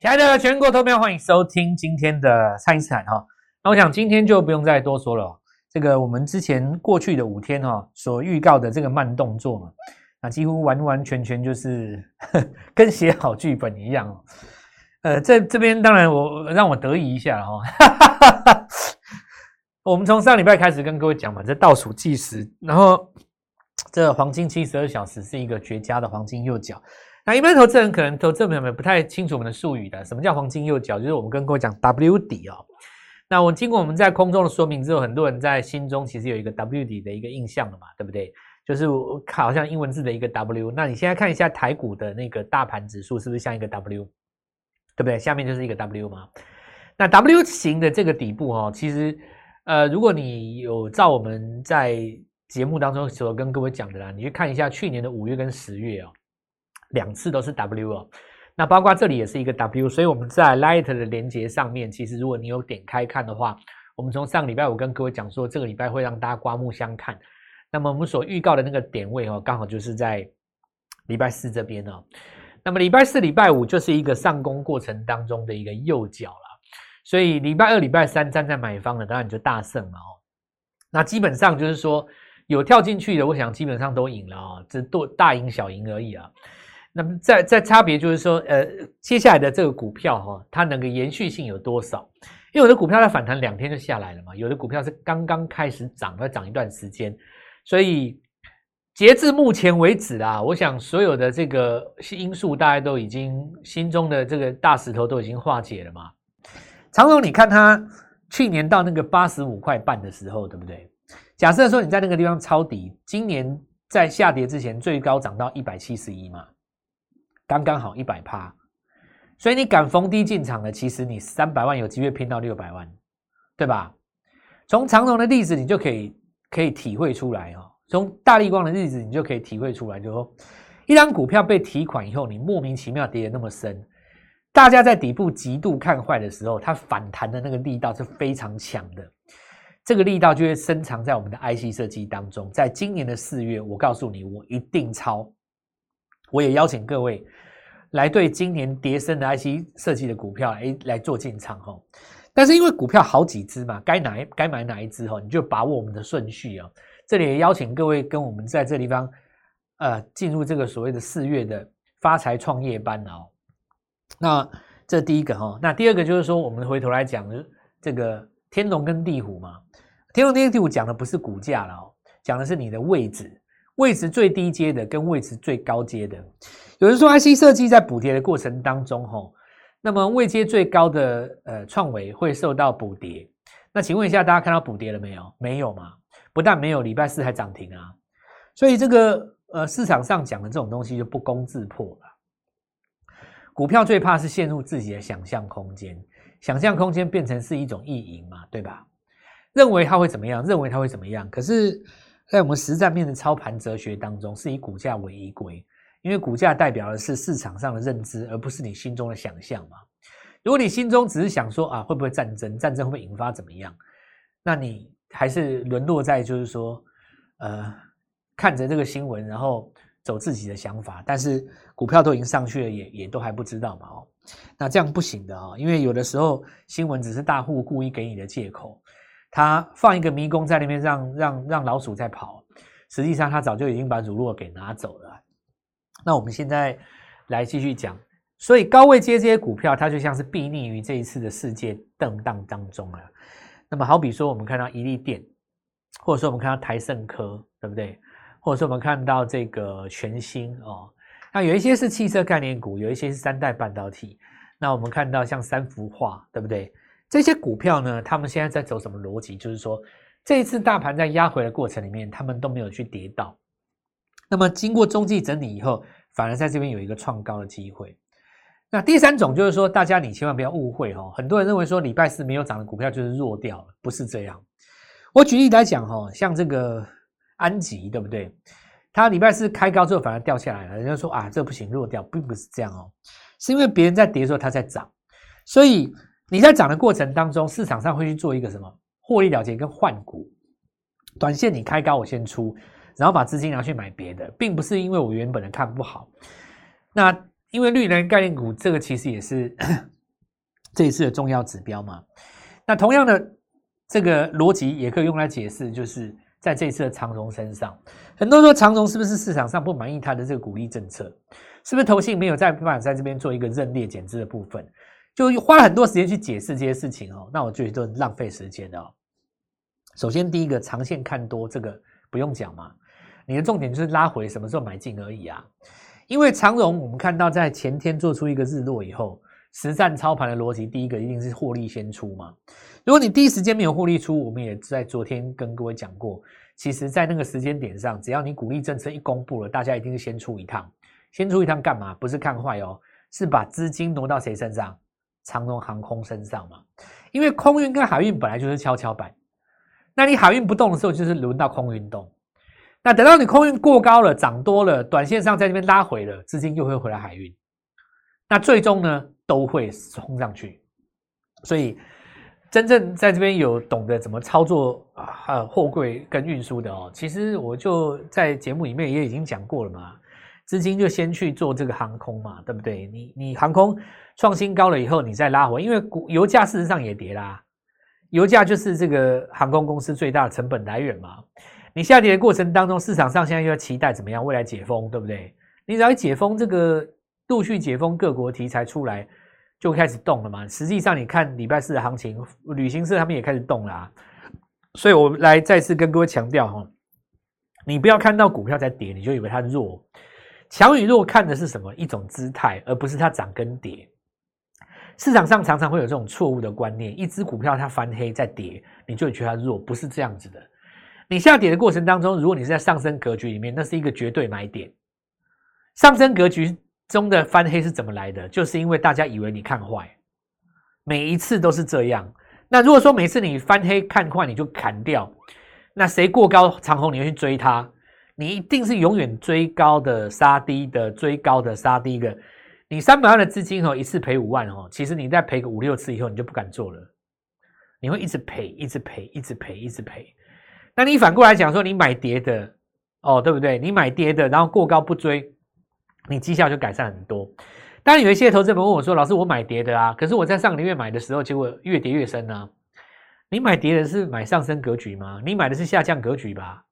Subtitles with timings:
[0.00, 3.22] 亲爱的全国投票，欢迎收听今天的蔡因斯坦哈。
[3.62, 5.38] 那我想今天就不用再多说了。
[5.70, 9.70] 这个我们之前过去的五天哈所预告的这个慢动作嘛，
[10.22, 12.02] 那几乎完完全全就是
[12.74, 14.24] 跟写好剧本一样哦。
[15.02, 18.66] 呃，这这边当然我让我得意一下哈。
[19.84, 23.06] 我们从上礼拜开始跟各位讲嘛，这倒数计时，然后
[23.92, 26.82] 这黄金七十二小时是一个绝佳的黄金右脚。
[27.30, 30.98] 那一般投资人可能投资朋友们不太清楚我们的术语的，什么叫黄金右脚？
[30.98, 32.56] 就是我们跟各位讲 W 底哦。
[33.28, 38.32] 那我经过我们在空中的说明之后，很多人在心中其实有一个 W 底的一个印象了嘛，对不对？
[38.66, 38.84] 就是
[39.32, 40.72] 好像英文字的一个 W。
[40.72, 44.04] 那你现在看一下台股的那个大盘指数，是不是像一个 W？
[44.96, 45.16] 对不对？
[45.16, 46.28] 下面就是一个 W 嘛。
[46.98, 49.16] 那 W 型的这个底部哦，其实
[49.66, 51.96] 呃，如果你有照我们在
[52.48, 56.10] 节目当中所跟各位讲的啦，你去看一下去年的五月跟十月哦，
[56.90, 58.08] 两次都是 W 哦。
[58.54, 63.56] 那包括这里也是一个 W，所以我们在 Light 的连接上面，其实如果你有点开看的话，
[63.96, 67.18] 我们从上礼拜五跟各位讲说，这个礼拜会让大家刮目相看。
[67.70, 70.28] 那么我们所预告的那个点位哦，刚好就是在
[71.06, 72.04] 礼拜四这边哦。
[72.62, 76.60] 那么礼拜四、礼拜五就是一个上攻过程当中的一个右脚了，
[77.04, 80.20] 所以礼拜二、礼拜三站在买方的，当然就大胜了哦。
[80.90, 82.06] 那基本上就是说
[82.46, 86.30] 有跳进去的，我想基本上都赢了啊，只多大赢小赢而已啊。
[86.92, 88.66] 那么在在差别就是说，呃，
[89.00, 92.08] 接下来的这个股票哈，它能够延续性有多少？
[92.52, 97.16] 因为有的股票它反弹两天就下来了嘛，有的股票是刚刚开始涨，要涨一段时间，
[97.64, 98.20] 所以
[98.94, 106.10] 截至目前为止啊，我想所有的这个因素大家都已经心中的这个大石头都已经化解了嘛。
[106.90, 107.80] 长荣，你看它
[108.30, 110.90] 去年到那个八十五块半的时候，对不对？
[111.36, 113.56] 假设说你在那个地方抄底，今年
[113.88, 116.44] 在下跌之前最高涨到一百七十一嘛。
[117.50, 118.54] 刚刚好一百趴，
[119.36, 122.88] 所以你敢逢低进场的，其实你三百万有机会拼到六百万，
[123.56, 123.92] 对吧？
[124.68, 126.16] 从长荣的例子，你就可以
[126.48, 127.68] 可以体会出来哦。
[127.88, 130.32] 从大力光的例子，你就可以体会出来，就说
[130.86, 133.84] 一张股票被提款以后，你莫名其妙跌得那么深，
[134.52, 139.12] 大家在底部极度看坏的时候，它反弹的那个力道是非常强的，
[139.84, 142.48] 这个力道就会深藏在我们的 IC 设计当中。
[142.52, 145.28] 在今年的四月，我告诉你，我一定超。
[146.30, 147.24] 我也邀请各位
[147.90, 151.76] 来对今年跌升的 IC 设计的股票来来做进场哈，
[152.32, 156.70] 但是因为股票好几只嘛，该哪该买哪一只哈，你就把握我们的顺序啊。
[157.08, 159.10] 这里也邀请各位跟我们在这地方
[159.78, 161.68] 呃进入这个所谓的四月的
[162.00, 163.26] 发财创业班哦。
[164.18, 164.48] 那
[164.86, 167.28] 这第一个哈，那第二个就是说我们回头来讲
[167.80, 169.58] 这个天龙跟地虎嘛，
[170.12, 171.90] 天龙跟地虎讲的不是股价了哦，
[172.22, 173.39] 讲的是你的位置。
[173.80, 176.22] 位置最低阶的跟位置最高阶的，
[176.80, 179.34] 有人说 IC 设计在补跌的过程当中，吼，
[179.80, 183.26] 那么位阶最高的呃创维会受到补跌。
[183.72, 185.34] 那请问一下，大家看到补跌了没有？
[185.38, 185.94] 没有嘛？
[186.34, 187.90] 不但没有，礼拜四还涨停啊。
[188.54, 193.16] 所以这个呃市场上讲的这种东西就不攻自破了。
[193.54, 195.98] 股票最怕是陷入自己的想象空间，
[196.42, 198.86] 想象空间变成是一种意淫嘛，对吧？
[199.54, 200.44] 认为它会怎么样？
[200.44, 201.26] 认为它会怎么样？
[201.30, 201.82] 可是。
[202.30, 205.64] 在我们实战面的操盘哲学当中，是以股价为依归，
[206.00, 209.76] 因为股价代表的是市场上的认知，而不是你心中的想象嘛。
[210.44, 212.56] 如果你心中只是想说啊，会不会战争？
[212.56, 213.74] 战争会不会引发怎么样？
[214.44, 216.82] 那你还是沦落在就是说，
[217.38, 217.74] 呃，
[218.36, 219.72] 看着这个新闻，然后
[220.04, 223.88] 走自己的想法，但是股票都已经上去了，也也都还不知道嘛。
[223.88, 224.06] 哦，
[224.56, 228.80] 那这样不行的啊，因为有的时候新闻只是大户故意给你的借口。
[229.30, 232.44] 他放一个迷宫在那边，让让让老鼠在跑，
[232.90, 235.20] 实际上他早就已经把乳酪给拿走了。
[236.04, 236.78] 那我们现在
[237.28, 237.96] 来继续讲，
[238.38, 242.98] 所以高位接这些股票，它就像是避逆于这一次的世界动荡当中了。
[243.68, 245.22] 那么好比说，我们看到一利电，
[246.00, 248.00] 或者说我们看到台盛科，对不对？
[248.40, 250.90] 或者说我们看到这个全新哦，
[251.32, 254.18] 那有一些是汽车概念股，有一些是三代半导体。
[254.58, 256.72] 那我们看到像三幅画，对不对？
[257.10, 259.36] 这些股票呢，他们现在在走什么逻辑？
[259.36, 259.82] 就是说，
[260.24, 263.36] 这一次大盘在压回的过程里面，他们都没有去跌倒。
[264.28, 265.84] 那么经过中继整理以后，
[266.14, 267.98] 反而在这边有一个创高的机会。
[268.70, 274.40] 那第三种就是说，大家你千万不要误会哦，很多人认为说礼拜四没有涨的股票就是弱掉了，不是这样。
[275.12, 276.86] 我举例来讲哈，像这个
[277.38, 278.32] 安吉，对不对？
[278.92, 282.88] 它礼拜四开高之后反而掉下来了，人家说啊，这不行，弱掉，并不是这样哦，
[283.40, 284.88] 是因为别人在跌的时候它在涨，
[285.44, 285.92] 所以
[286.30, 290.26] 你在涨的过程当中，市场上会去做一个什么获利了结跟换股，
[291.18, 292.56] 短线你开高我先出，
[292.96, 296.08] 然后把资金拿去买别的，并不是因为我原本的看不好，
[296.94, 297.14] 那
[297.50, 299.54] 因为绿能概念股这个其实也是
[300.72, 302.02] 这一次的重要指标嘛，
[302.64, 303.32] 那同样的
[303.88, 306.16] 这个逻辑也可以用来解释，就是。
[306.40, 307.78] 在这一次的长荣身上，
[308.16, 311.14] 很多人说长荣是不是市场上不满意它的这个鼓励政策？
[311.66, 314.66] 是不是投信没有在办法在这边做一个认列减资的部分？
[315.14, 317.28] 就花了很多时间去解释这些事情哦。
[317.32, 318.94] 那我觉得浪费时间的。
[319.96, 321.78] 首先，第一个长线看多，这个
[322.10, 322.72] 不用讲嘛。
[323.26, 325.44] 你的重点就是拉回什么时候买进而已啊。
[326.06, 329.20] 因为长荣，我们看到在前天做出一个日落以后，
[329.52, 332.34] 实战操盘的逻辑，第一个一定是获利先出嘛。
[332.84, 336.20] 如果你第一时间没有获利出，我们也在昨天跟各位讲过，
[336.56, 340.68] 其实，在那个时间点上，只要你鼓励政策一公布了，大家一定是先出一趟，
[341.12, 341.94] 先出一趟干嘛？
[341.94, 342.80] 不是看坏哦，
[343.12, 344.76] 是把资金挪到谁身上？
[345.24, 346.58] 长荣航空身上嘛。
[347.12, 349.14] 因为空运跟海运本来就是跷跷板，
[349.94, 352.10] 那你海运不动的时候，就是轮到空运动。
[352.82, 357.34] 那等到你空运过高了，涨多了，短线上在那边拉回了，资金又会回来海运，
[358.28, 360.62] 那最终呢，都会冲上去，
[361.44, 361.78] 所以。
[362.50, 369.94] 真正在这边有懂得怎么操作啊货柜跟运输的哦，其实我就在节目里面也已经讲过了嘛，
[370.50, 372.88] 资金就先去做这个航空嘛，对不对？
[372.88, 373.78] 你你航空
[374.16, 377.40] 创新高了以后，你再拉回，因为股油价事实上也跌啦，
[378.08, 381.18] 油价就是这个航空公司最大的成本来源嘛。
[381.72, 385.32] 你下跌的过程当中，市场上现在又要期待怎么样未来解封，对不对？
[385.66, 386.84] 你只要解封，这个
[387.28, 389.06] 陆续解封各国题材出来。
[389.60, 390.48] 就开始动了嘛？
[390.48, 392.18] 实际上，你看礼拜四的行情，
[392.56, 393.92] 旅行社他们也开始动啦。
[394.78, 396.66] 所以我来再次跟各位强调哈，
[397.66, 399.84] 你不要看到股票在跌，你就以为它弱。
[400.50, 401.74] 强与弱看的是什么？
[401.74, 403.88] 一种姿态，而不是它涨跟跌。
[404.98, 410.38] 市场上常常会有这种错误的观念：一只股票它翻黑在跌，你就觉得它弱，不是这样子的。
[411.08, 414.70] 你下跌的过程当中，如果你是在上升格局里面，那是一个绝对买点。
[415.76, 416.54] 上升格局。
[416.90, 418.28] 中的翻黑是怎么来的？
[418.30, 419.88] 就是因为大家以为你看坏，
[420.82, 422.12] 每一次都是这样。
[422.48, 425.08] 那如果说每次你翻黑看坏，你就砍掉，
[425.72, 427.70] 那谁过高长虹，你要去追它，
[428.20, 432.14] 你一定是永远追高的杀低的，追高的杀低的。
[432.68, 436.78] 你三百万的资金哦，一次赔五万哦，其实你再赔个五六次以后，你就不敢做了，
[437.80, 440.14] 你会一直赔，一直赔，一直赔，一直赔。
[440.76, 442.54] 那你反过来讲说，你买跌的
[443.00, 443.58] 哦，对不对？
[443.58, 445.34] 你买跌的，然后过高不追。
[446.06, 447.26] 你绩效就改善很多。
[447.82, 452.46] 当然，有一些投资者问我说：“老师，我买跌的啊，可是我在上个月买的时候，结果越跌越深啊。”
[453.32, 455.22] 你买跌的是买上升格局吗？
[455.24, 456.62] 你买的是下降格局吧？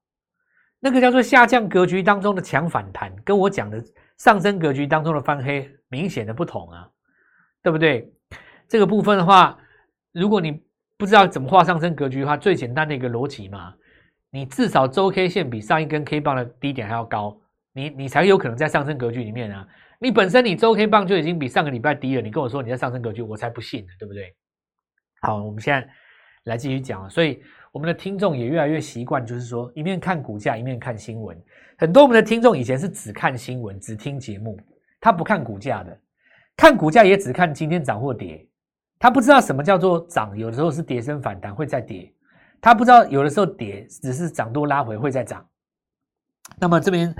[0.80, 3.82] 那个叫做下降格局当中的强反弹，跟我讲的
[4.19, 6.88] 上升格局当中的翻黑明显的不同啊，
[7.62, 8.12] 对不对？
[8.69, 9.58] 这个部分的话，
[10.12, 10.62] 如果你
[10.96, 13.75] 不知道怎么画上升格局的话，最简单的一个逻辑嘛，
[14.30, 17.40] 你至少周 K 线比上一根 K 棒的低点还要高。
[17.72, 19.64] 你你才有可能在上升格局里面啊！
[20.00, 24.34] 你本身你周 K 棒就已经比上个礼拜低了，你跟我说你在上升格局，我才不信呢，对不对？
[25.20, 25.88] 好，我们现在
[26.44, 27.08] 来继续讲啊。
[27.08, 27.40] 所以
[27.72, 31.37] 我们的听众也越来越习惯，就是说一面看股价，一面看新闻。
[31.76, 34.58] 很多我们的听众以前是只看新闻，只听节目，
[35.00, 35.98] 他不看股价的，
[36.56, 38.46] 看股价也只看今天涨或跌，
[38.98, 42.12] 他不知道什么叫做涨，有的时候是跌升反弹会再跌，
[42.60, 45.46] 他不知道有的时候跌只是涨多拉回会再涨。
[46.58, 47.14] 那么这边。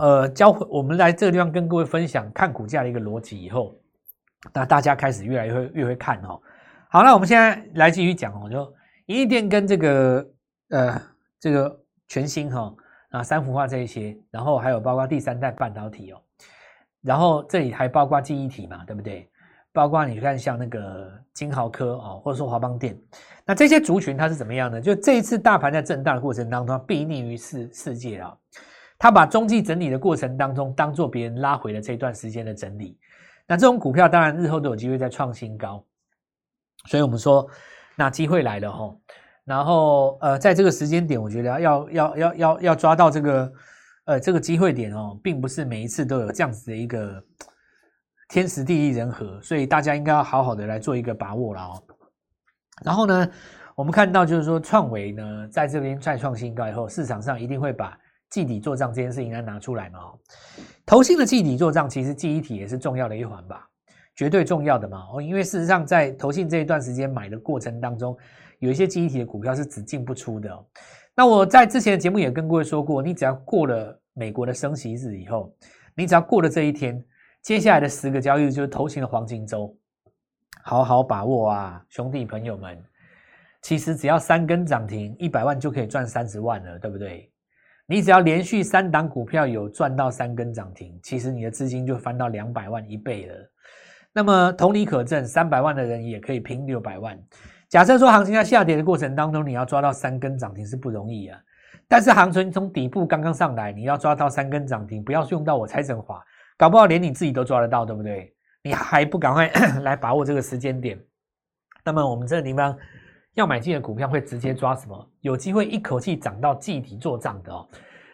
[0.00, 3.74] 呃，教会我们来这个地方跟各位分享看股价的一个逻辑以后，
[4.54, 6.40] 那大家开始越来越会越会看哦。
[6.88, 8.72] 好，那我们现在来继续讲哦，就
[9.14, 10.30] 一电跟这个
[10.68, 11.02] 呃
[11.40, 12.74] 这个全新哈
[13.10, 16.20] 啊三幅画这一些，然后还有包括第三代半导体哦，
[17.00, 19.28] 然后这里还包括记忆体嘛，对不对？
[19.72, 22.98] 包括你看像那个金豪科哦，或者说华邦电，
[23.46, 24.80] 那这些族群它是怎么样呢？
[24.80, 28.36] 就这一次大盘在震荡的过程当中，避逆于世世界啊。
[28.98, 32.98] 他把中继整理的过程当中，当做别人拉回了这段时间的整理，
[33.46, 35.82] 那这种股票当然日后都有机会再创新高，
[36.86, 37.48] 所以我们说，
[37.98, 38.96] 那机会来了哈，
[39.44, 43.52] 然后呃，在这个时间点，我觉得要要要要要抓到这个
[44.04, 47.20] 呃这个机会点哦，并不是每一次都有这样子的一个
[48.28, 51.82] 天时地利人和，所以大家应该要好好的来做一个把握了哦。
[52.84, 53.28] 然后呢，
[53.74, 57.98] 我们看到就是说创维呢，在这边再创新高以后，市场上一定会把。
[58.30, 60.00] 记底做账这件事应该拿出来嘛？
[60.84, 63.66] 投信的记底做账，其实记忆体也是重要的一环吧。
[64.18, 65.06] 绝对重要的嘛。
[65.12, 68.18] 哦，因为事实上在投信这一段时间买的过程当中，
[68.58, 70.66] 有一些记忆体的股票是只进不出的。
[71.14, 75.54] 那我在之前的节目也跟各位说过，你只要过了美国的升息日以后，
[75.94, 77.00] 你只要过了这一天，
[77.42, 79.72] 接下来的十个交易日就是投行的黄金周，
[80.64, 82.76] 好好把握啊，兄弟朋友们。
[83.62, 87.30] 其实只要三根涨停，一百万就可以赚三十万了，对不对？
[87.86, 93.34] 你只要连续三档股票有赚到三根涨停，其实你的资金就翻到两百万一倍了。
[94.18, 97.16] 那么同理可证，三百万的人也可以拼六百万。
[97.68, 101.38] 假设说行情在下跌的过程当中，你要抓到三根涨停是不容易啊。
[101.86, 106.20] 但是行情从底部刚刚上来，你要抓到三根涨停，不要用到我财神华，
[106.56, 108.34] 搞不好连你自己都抓得到，对不对？
[108.64, 109.48] 你还不赶快
[109.84, 110.98] 来把握这个时间点？
[111.84, 112.76] 那么我们这个地方。
[113.34, 115.10] 要买进的股票会直接抓什么？
[115.20, 117.64] 有机会一口气涨到记体做账的哦。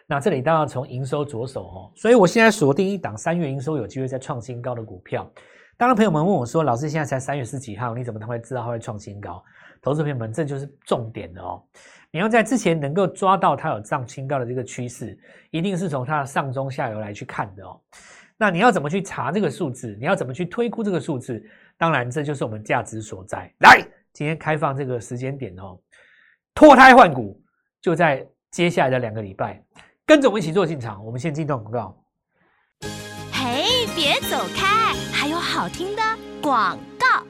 [0.05, 1.91] 那这里当然从营收着手哦。
[1.95, 5.27] 所以我现在锁定一档三月营收有机会再创新高的股票。
[5.77, 9.43] 当然，朋友们问我说：“老师，现在才三月十几号，你怎么他会知道它会创新高？”
[9.81, 11.61] 投资朋友们，这就是重点的哦。
[12.11, 15.17] 你要在之前能够抓到它有涨新高的这个趋势，
[15.51, 17.79] 一定是从它的上中下游来去看的哦。
[18.37, 19.95] 那你要怎么去查这个数字？
[19.99, 21.43] 你要怎么去推估这个数字？
[21.77, 23.51] 当然，这就是我们价值所在。
[23.59, 23.85] 来。
[24.13, 25.77] 今天开放这个时间点哦，
[26.53, 27.37] 脱胎换骨
[27.81, 29.61] 就在接下来的两个礼拜，
[30.05, 31.05] 跟着我们一起做进场。
[31.05, 32.01] 我们先进段广告。
[33.33, 34.74] 嘿，别走开，
[35.65, 36.01] 好听的
[36.43, 37.23] 广告。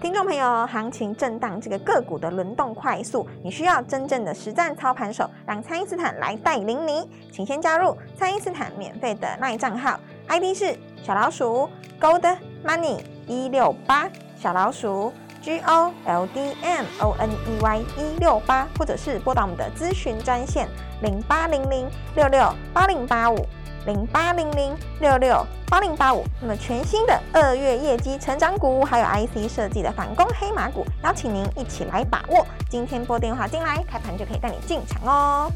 [0.00, 7.10] 听众朋友，行情震荡，这个个股的轮动快速，你需要真正的实战操盘手，让蔡因斯坦来带领你。
[7.32, 11.68] 请先加入蔡因斯坦免费的卖账号，ID 是小老鼠
[12.00, 14.08] Gold Money 一六八。
[14.36, 20.68] 小老鼠 G O L D M O N E Y 一六八，或者是拨打我们的咨询专线
[21.02, 23.48] 零八零零六六八零八五
[23.86, 26.24] 零八零零六六八零八五。
[26.40, 32.46] 那么全新的二月业绩成长股，还有 IC 设计的反攻黑马股，邀请您一起来把握。
[32.68, 35.52] 今天拨电话进来，开盘就可以带你进场哦。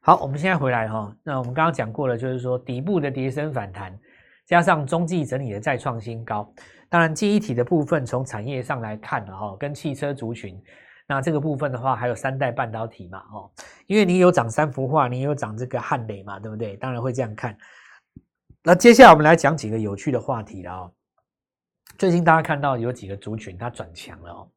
[0.00, 3.96] 好，我们现在回来哈，那我们刚刚讲过了，就是说底部的跌升反弹。
[4.44, 6.52] 加上中继整理的再创新高，
[6.90, 10.60] 当然记忆体的部分从产业上来看了哈，跟汽车族群，
[11.14, 13.50] 那这个部分的话还有三代半导体嘛哦，
[13.86, 16.74] 因为你有涨三幅画，你有涨这个汉磊嘛，对不对？
[16.76, 17.54] 当然会这样看。
[18.62, 20.92] 那接下来我们来讲几个有趣的话题了哦。
[21.98, 24.48] 最近大家看到有几个族群它转强了哦。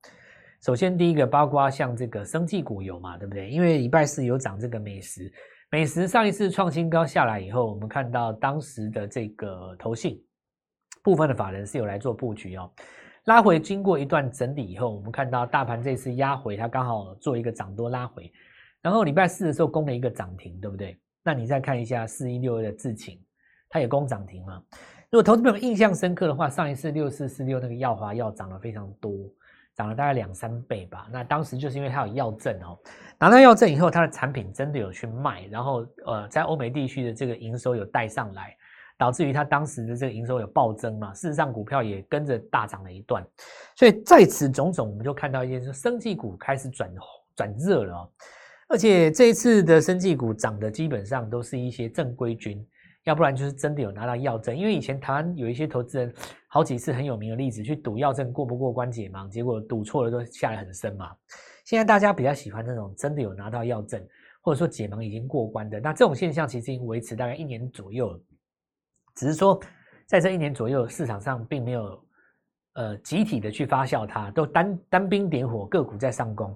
[0.61, 3.49] 首先第一个包括像这个生技股有嘛，对不对？
[3.49, 5.31] 因为礼拜四有涨这个美食。
[5.69, 10.23] 美食上一次创新高下来以后，我们看到当时的这个投信
[11.03, 12.71] 部分的法人是有来做布局哦，
[13.25, 18.31] 拉回经过一段整理以后，我们看到大盘这次压回，它刚好做一个涨多拉回，
[18.81, 20.97] 然后礼拜四的时候攻了一个涨停，对不对？
[21.23, 23.19] 那你再看一下四一六的智勤，
[23.67, 24.61] 它也攻涨停嘛？
[25.09, 29.11] 如果投资朋友印象深刻的话，上一次六四四六那个耀华药涨了非常多。
[29.75, 31.05] 涨了大概两三倍吧。
[31.11, 32.79] 那当时就是因为它有药证哦，
[33.19, 38.55] 拿到药证以后，它的产品真的有去卖，然后呃，在欧美地区的这个营收有带上来，
[38.97, 41.13] 导致于它当时的这个营收有暴增嘛。
[41.13, 43.25] 事实上，股票也跟着大涨了一段。
[43.75, 46.93] 所以在此种种，我们就看到一件事：生技股开始转
[47.35, 48.09] 转热了哦。
[48.67, 52.65] 而且这一次的生技股涨的基本上都是一些正规军。
[53.03, 56.11] 要不然就是真的有拿到药证，因为以前台湾有一些投资人
[56.47, 61.11] 好几次很有名的例子，去赌药证过不过关解盲，结果赌错了都下来很深嘛。
[61.65, 64.03] 现在大家比较喜欢那种真的有拿到药证，
[64.41, 68.19] 或者说解盲已经过关的，那这种现象其实已经维持大概一年左右。
[69.15, 69.59] 只是说
[70.05, 72.05] 在这一年左右市场上并没有
[72.73, 76.55] 呃集体的去发酵它，都单单兵点火，个股在上攻。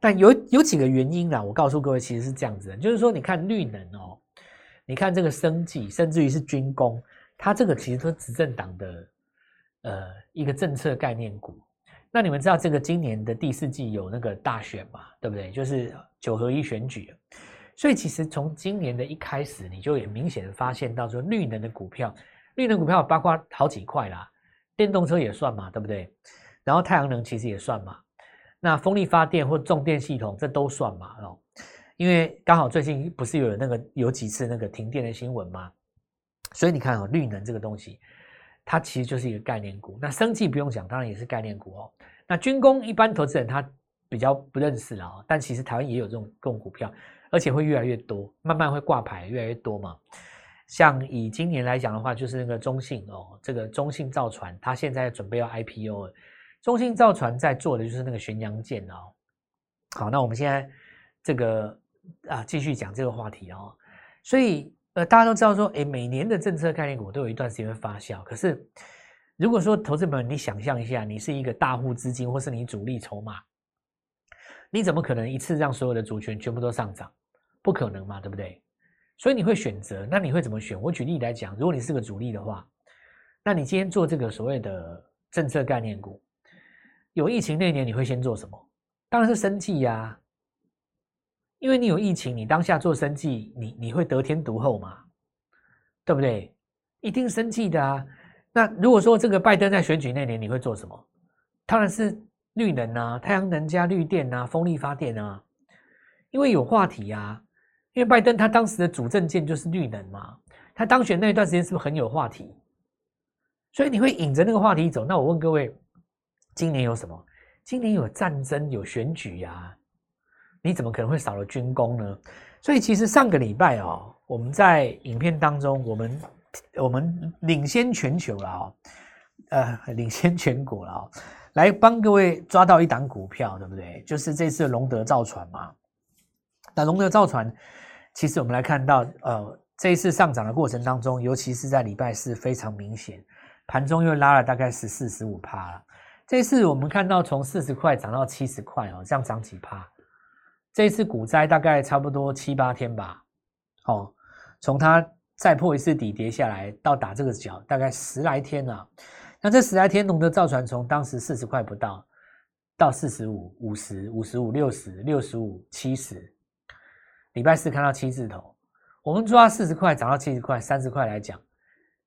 [0.00, 4.18] 但有有几个原因啊，我告诉各位其实是这样子的，就是说你看绿能哦。
[4.90, 7.02] 你看这个生计，甚至于是军工，
[7.36, 9.08] 它这个其实都是执政党的
[9.82, 11.60] 呃一个政策概念股。
[12.10, 15.00] 那你们知道这个今年的第四季有那个大选嘛？
[15.20, 15.50] 对不对？
[15.50, 17.14] 就是九合一选举。
[17.78, 22.12] 所以其实从今年的一开始，你就也明显的发现到说，绿能的股票，
[22.56, 24.28] 绿能股票包括好几块啦，
[24.76, 26.12] 电动车也算嘛，对不对？
[26.64, 27.96] 然后太阳能其实也算嘛，
[28.58, 31.38] 那风力发电或重电系统这都算嘛，哦。
[31.96, 35.70] 因为刚好最近不是有那个有几次那个停电的新闻吗？
[36.54, 38.00] 所以你看哦，绿能这个东西，
[38.64, 39.96] 它其实就是一个概念股。
[40.02, 41.92] 那生技不用讲，当然也是概念股哦。
[42.26, 43.64] 那军工一般投资人他
[44.08, 46.92] 比较不认识了哦，但其实台湾也有这种这种股票，
[47.30, 49.96] 而且会越来越多，慢慢会挂牌越来越多嘛。
[50.66, 56.14] 像以今年来讲的话，就是那个中信哦，这个中信造船，它现在准备要 IPO 了。
[56.62, 59.12] 中信造船在做的就是那个巡洋舰哦。
[59.96, 60.68] 好，那我们现在
[61.22, 61.78] 这个。
[62.26, 63.70] 啊，继续讲这个话题哦。
[64.22, 68.22] 所以，呃，大家都知道说，哎，每年的政策概念股都有一段时间会发酵。
[68.22, 68.66] 可是，
[69.36, 73.34] 如果说投资们，你想象一下，你是一个大户资金，或是你主力筹码，
[74.70, 77.10] 你怎么可能一次让所有的主权全部都上涨？
[77.62, 78.62] 不可能嘛，对不对？
[79.18, 80.80] 所以你会选择，那你会怎么选？
[80.80, 82.66] 我举例来讲，如果你是个主力的话，
[83.42, 86.22] 那你今天做这个所谓的政策概念股，
[87.14, 88.70] 有疫情那年，你会先做什么？
[89.08, 90.18] 当然是生计呀，
[91.58, 95.02] 因为你有疫情，你当下做生计，你你会得天独厚嘛，
[96.04, 96.54] 对不对？
[97.00, 98.06] 一定生计的啊。
[98.52, 101.08] 那如果说这个拜登在选举那年，你会做什么？
[101.66, 102.16] 当然是
[102.58, 105.42] 绿能啊，太阳能加绿电啊，风力发电啊，
[106.30, 107.40] 因为有话题啊。
[107.94, 110.36] 因为拜登他当时的主政见就是绿能嘛，
[110.72, 112.54] 他当选那一段时间是不是很有话题？
[113.72, 115.04] 所以你会引着那个话题走。
[115.04, 115.74] 那我问各位，
[116.54, 117.26] 今年有什么？
[117.64, 119.74] 今年有战争，有选举呀，
[120.62, 122.18] 你怎么可能会少了军工呢？
[122.60, 126.20] 所以其实上个礼拜哦，我们在影片当中，我们
[126.76, 128.74] 我们领先全球了哦，
[129.50, 131.10] 呃，领先全国了哦，
[131.54, 134.02] 来帮各位抓到一档股票，对不对？
[134.06, 135.72] 就是这次龙德造船嘛，
[136.74, 137.52] 那龙德造船。
[138.14, 143.24] 其实我们来看到，呃，这一次上涨的过程当中，尤其是在礼拜四非常明显，
[143.66, 145.82] 盘中又拉了大概十四十五趴了。
[146.26, 149.88] 这次我们看到从四十块涨到七十块哦，这样涨几趴？
[150.72, 153.22] 这次股灾大概差不多七八天吧，
[153.86, 154.12] 哦，
[154.60, 155.04] 从它
[155.36, 158.88] 再破一次底跌下来到打这个脚，大概十来天了。
[159.50, 162.06] 这十来天，龙的造船从当时四十块不到，
[162.76, 166.32] 到四十五、五十、五十五、六十、六十五、七十。
[167.34, 168.56] 礼拜四看到七字头，
[169.02, 171.40] 我们抓四十块涨到七十块，三十块来讲，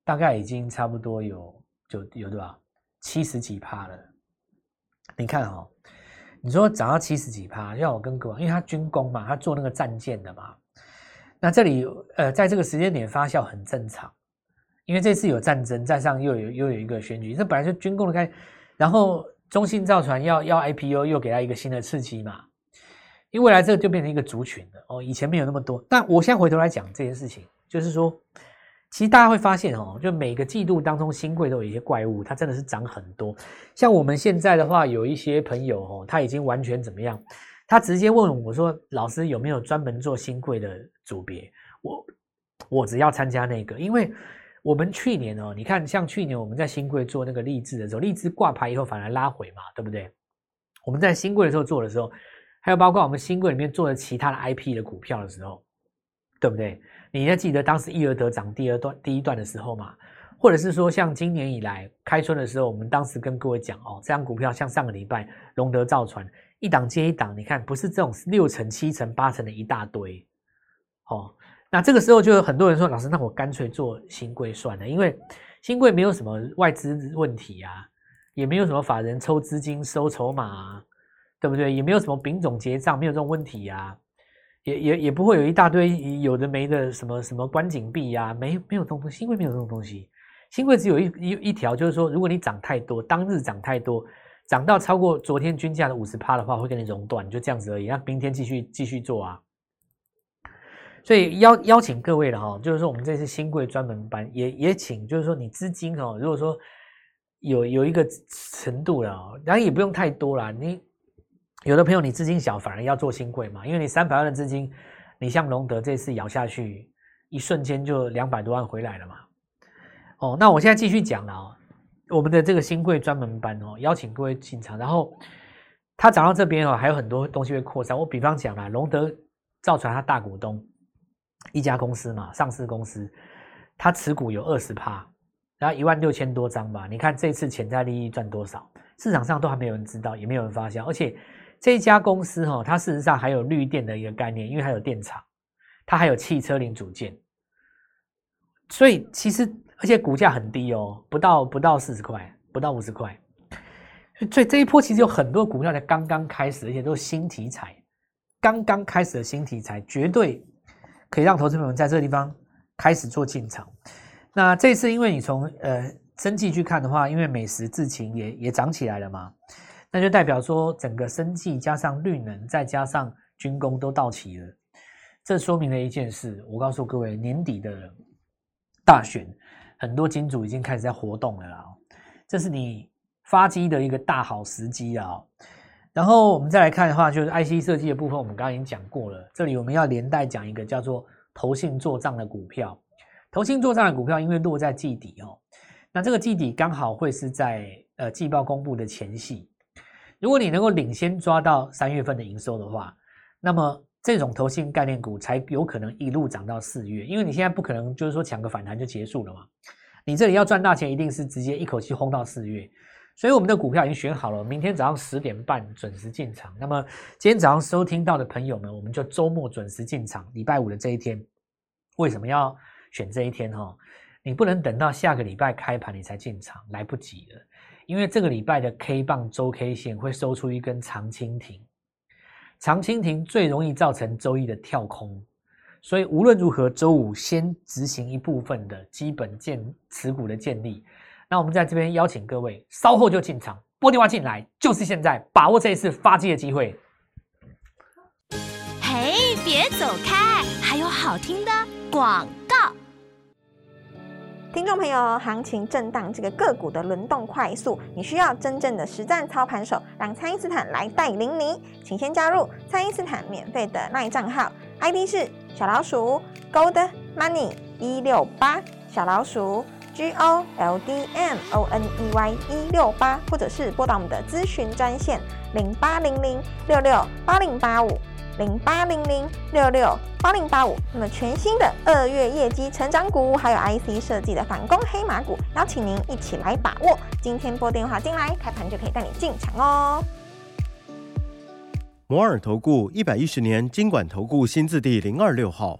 [0.03, 2.60] 大概已经差不多有就有多少
[3.00, 3.98] 七十几趴了。
[5.15, 5.67] 你看哦，
[6.41, 10.55] 你说涨到七十几趴，要我跟各位，因为他军工嘛，他做那个战舰的嘛，
[11.39, 11.86] 那这里
[12.17, 14.12] 呃，在这个时间点发酵很正常，
[14.85, 18.29] 因为这次有战争，再上又有又有一个选举，这本来就军工的开，
[18.77, 22.41] 然后中信造船要要 IPO，又给他一个新的刺激嘛。
[23.29, 25.81] 因为未来这个就变成一个族群了哦，以前没有那么多。
[25.87, 28.11] 但我现在回头来讲这件事情，就是说，
[28.89, 33.33] 其实大家会发现哦，就每个季度当中，新贵都有一些怪物，它真的是涨很多。
[33.74, 37.17] 像我们现在的话，有一些朋友哦，他已经完全怎么样？
[37.67, 41.50] 他直接问我说：“老师有没有专门做新贵的组别？”
[41.81, 42.05] 我
[42.67, 44.11] 我只要参加那个，因为
[44.61, 50.11] 我们去年哦，你看像去年我们在新贵做那个励志的时候，励志挂牌以后反而拉回嘛，对不对？
[50.85, 52.11] 我们在新贵的时候做的时候。
[52.63, 55.65] 还有包括我们新贵里面做的其他的 IP 的股票的时候，
[56.39, 56.79] 对不对？
[57.11, 59.95] 你要记得当时易而得涨第二段第一段的时候嘛，
[60.37, 66.24] 或者是说像今年以来开春的时候，我们当时跟各位讲哦，这张股票像上个礼拜龙德造船
[66.59, 70.24] 一档接一档，你看不是这种六成、七成、八成的一大堆
[71.07, 71.33] 哦。
[71.72, 75.18] 那这个时候就有很多人说，老师，那我干脆做新贵算了，因为
[75.62, 77.72] 新贵没有什么外资问题啊，
[78.34, 80.84] 也没有什么法人抽资金收筹码。
[81.44, 81.74] 对不对？
[81.74, 83.98] 也没有什么丙种结账，没有这种问题呀，
[84.62, 90.07] 也也也不会有一大堆有的没的什么什么关紧币呀，没没有这种东西，新贵没有这种东西，
[90.51, 94.05] 新贵只有一一一条，就是说，如果你涨太多，当日涨太多，
[94.48, 97.88] 涨到超过昨天均价的五十趴的话，会跟你熔断，就这样子而已。
[97.88, 99.42] 那明天继续继续做啊。
[101.03, 106.57] 所以邀邀请各位了哈，就是说我们这次新贵专门班也也请，就是说你资金哦，如果说
[107.40, 108.05] 有有一个
[108.53, 110.81] 程度了，然后也不用太多了，你。
[111.64, 113.64] 有的朋友，你资金小，反而要做新贵嘛？
[113.68, 114.72] 因为你三百万的资金，
[115.20, 116.92] 你像隆德这次咬下去，
[117.29, 119.16] 一瞬间就两百多万回来了嘛。
[120.18, 121.55] 哦，那我现在继续讲了哦，
[122.09, 125.16] 我们的这个新贵专门班哦，邀请各位进场，然后
[125.98, 127.96] 它涨到这边哦，还有很多东西会扩散。
[127.96, 129.16] 我比方讲啦，隆德
[129.61, 130.66] 造船它大股东
[131.51, 133.12] 一家公司嘛，上市公司，
[133.77, 135.06] 它持股有二十趴，
[135.58, 136.88] 然后一万六千多张吧。
[136.88, 138.70] 你看这次潜在利益赚多少？
[138.98, 141.16] 市场上都还没有人知道，也没有人发现，而且。
[141.64, 145.22] 这一家公司哈，它事实上还有绿电的一个概念，因为它有电厂，
[145.86, 147.16] 它还有汽车零组件，
[148.70, 153.16] 所以其实而且股价很低哦，不到不到四十块，不到五十块，
[154.32, 157.75] 所以这一波其实有很多股票才刚刚开始，而且都是新题材，
[158.40, 160.44] 刚刚开始的新题材，绝对
[161.11, 162.33] 可以让投资朋友们在这个地方
[162.77, 163.69] 开始做进场。
[164.33, 169.31] 那这次因为你从呃生计去看的话，因为美食自情也也涨起来了嘛。
[169.91, 174.47] 那就代表说，整个生计加上绿能，再加上军工都到齐了。
[175.25, 177.93] 这说明了一件事，我告诉各位，年底的
[178.85, 179.27] 大选，
[179.79, 181.65] 很多金主已经开始在活动了啦。
[182.25, 182.89] 这是你
[183.25, 185.21] 发机的一个大好时机啊。
[185.94, 189.30] 然后我们再来看的话，就是 IC 设计的部分，我们刚刚已经讲过了。
[189.34, 192.80] 这里我们要连带讲一个叫做投信做账的股票。
[193.30, 195.38] 投信做账的股票，因为落在季底哦，
[195.92, 199.50] 那这个季底刚好会是在呃季报公布的前夕。
[200.20, 202.96] 如果你能够领先抓到三月份的营收的话，
[203.40, 209.42] 那么这种投信概念股才有可能一路涨到四月，因为你现在不可能就是说抢个反弹就结束了嘛。
[210.06, 212.70] 你这里要赚大钱，一定是直接一口气轰到四月。
[213.15, 216.55] 所以我们的股票已经选好了，明天早上十点半准时进场。
[216.59, 216.83] 那么
[217.19, 220.27] 今天早上收听到的朋友们，我们就周末准时进场。
[220.33, 221.24] 礼拜五的这一天，
[221.97, 222.55] 为什么要
[222.91, 223.51] 选这一天？
[223.51, 223.77] 哈，
[224.24, 227.41] 你不能等到下个礼拜开盘你才进场，来不及了。
[227.85, 231.59] 因为这个礼拜的 K 棒周 K 线会收出一根长蜻蜓，
[232.59, 235.24] 长蜻蜓最容易造成周一的跳空。
[235.81, 240.83] 所以无论如何，周五先执行一部分的基本建持股的建立。
[241.31, 246.77] 那我们在这边邀请各位，稍后就进场拨电话进来，就是现在，把握这一次发机的机会。
[248.81, 251.51] 嘿，别走开，还有好听的
[251.89, 252.74] 广告。
[254.53, 261.63] 听众朋友，行情震荡，这个个股的轮动快速，你需要真正的实战操盘手，让蔡因斯坦来带领你。
[261.81, 269.63] 请先加入蔡因斯坦免费的赖账号，ID 是小老鼠 Gold Money 一六八，小老鼠。
[269.94, 275.20] G O L D M O N E Y 一六八，或者是拨打我们的咨询专线
[275.54, 278.00] 零八零零六六八零八五
[278.38, 280.75] 零八零零六六八零八五。
[280.94, 286.98] 那么全新的二月业绩成长股，还有 IC 设计的反攻黑马股，邀请您一起来把握。
[287.22, 290.04] 今天拨电话进来，开盘就可以带你进场哦。
[292.08, 295.80] 摩尔投顾一百一十年经管投顾新字第零二六号。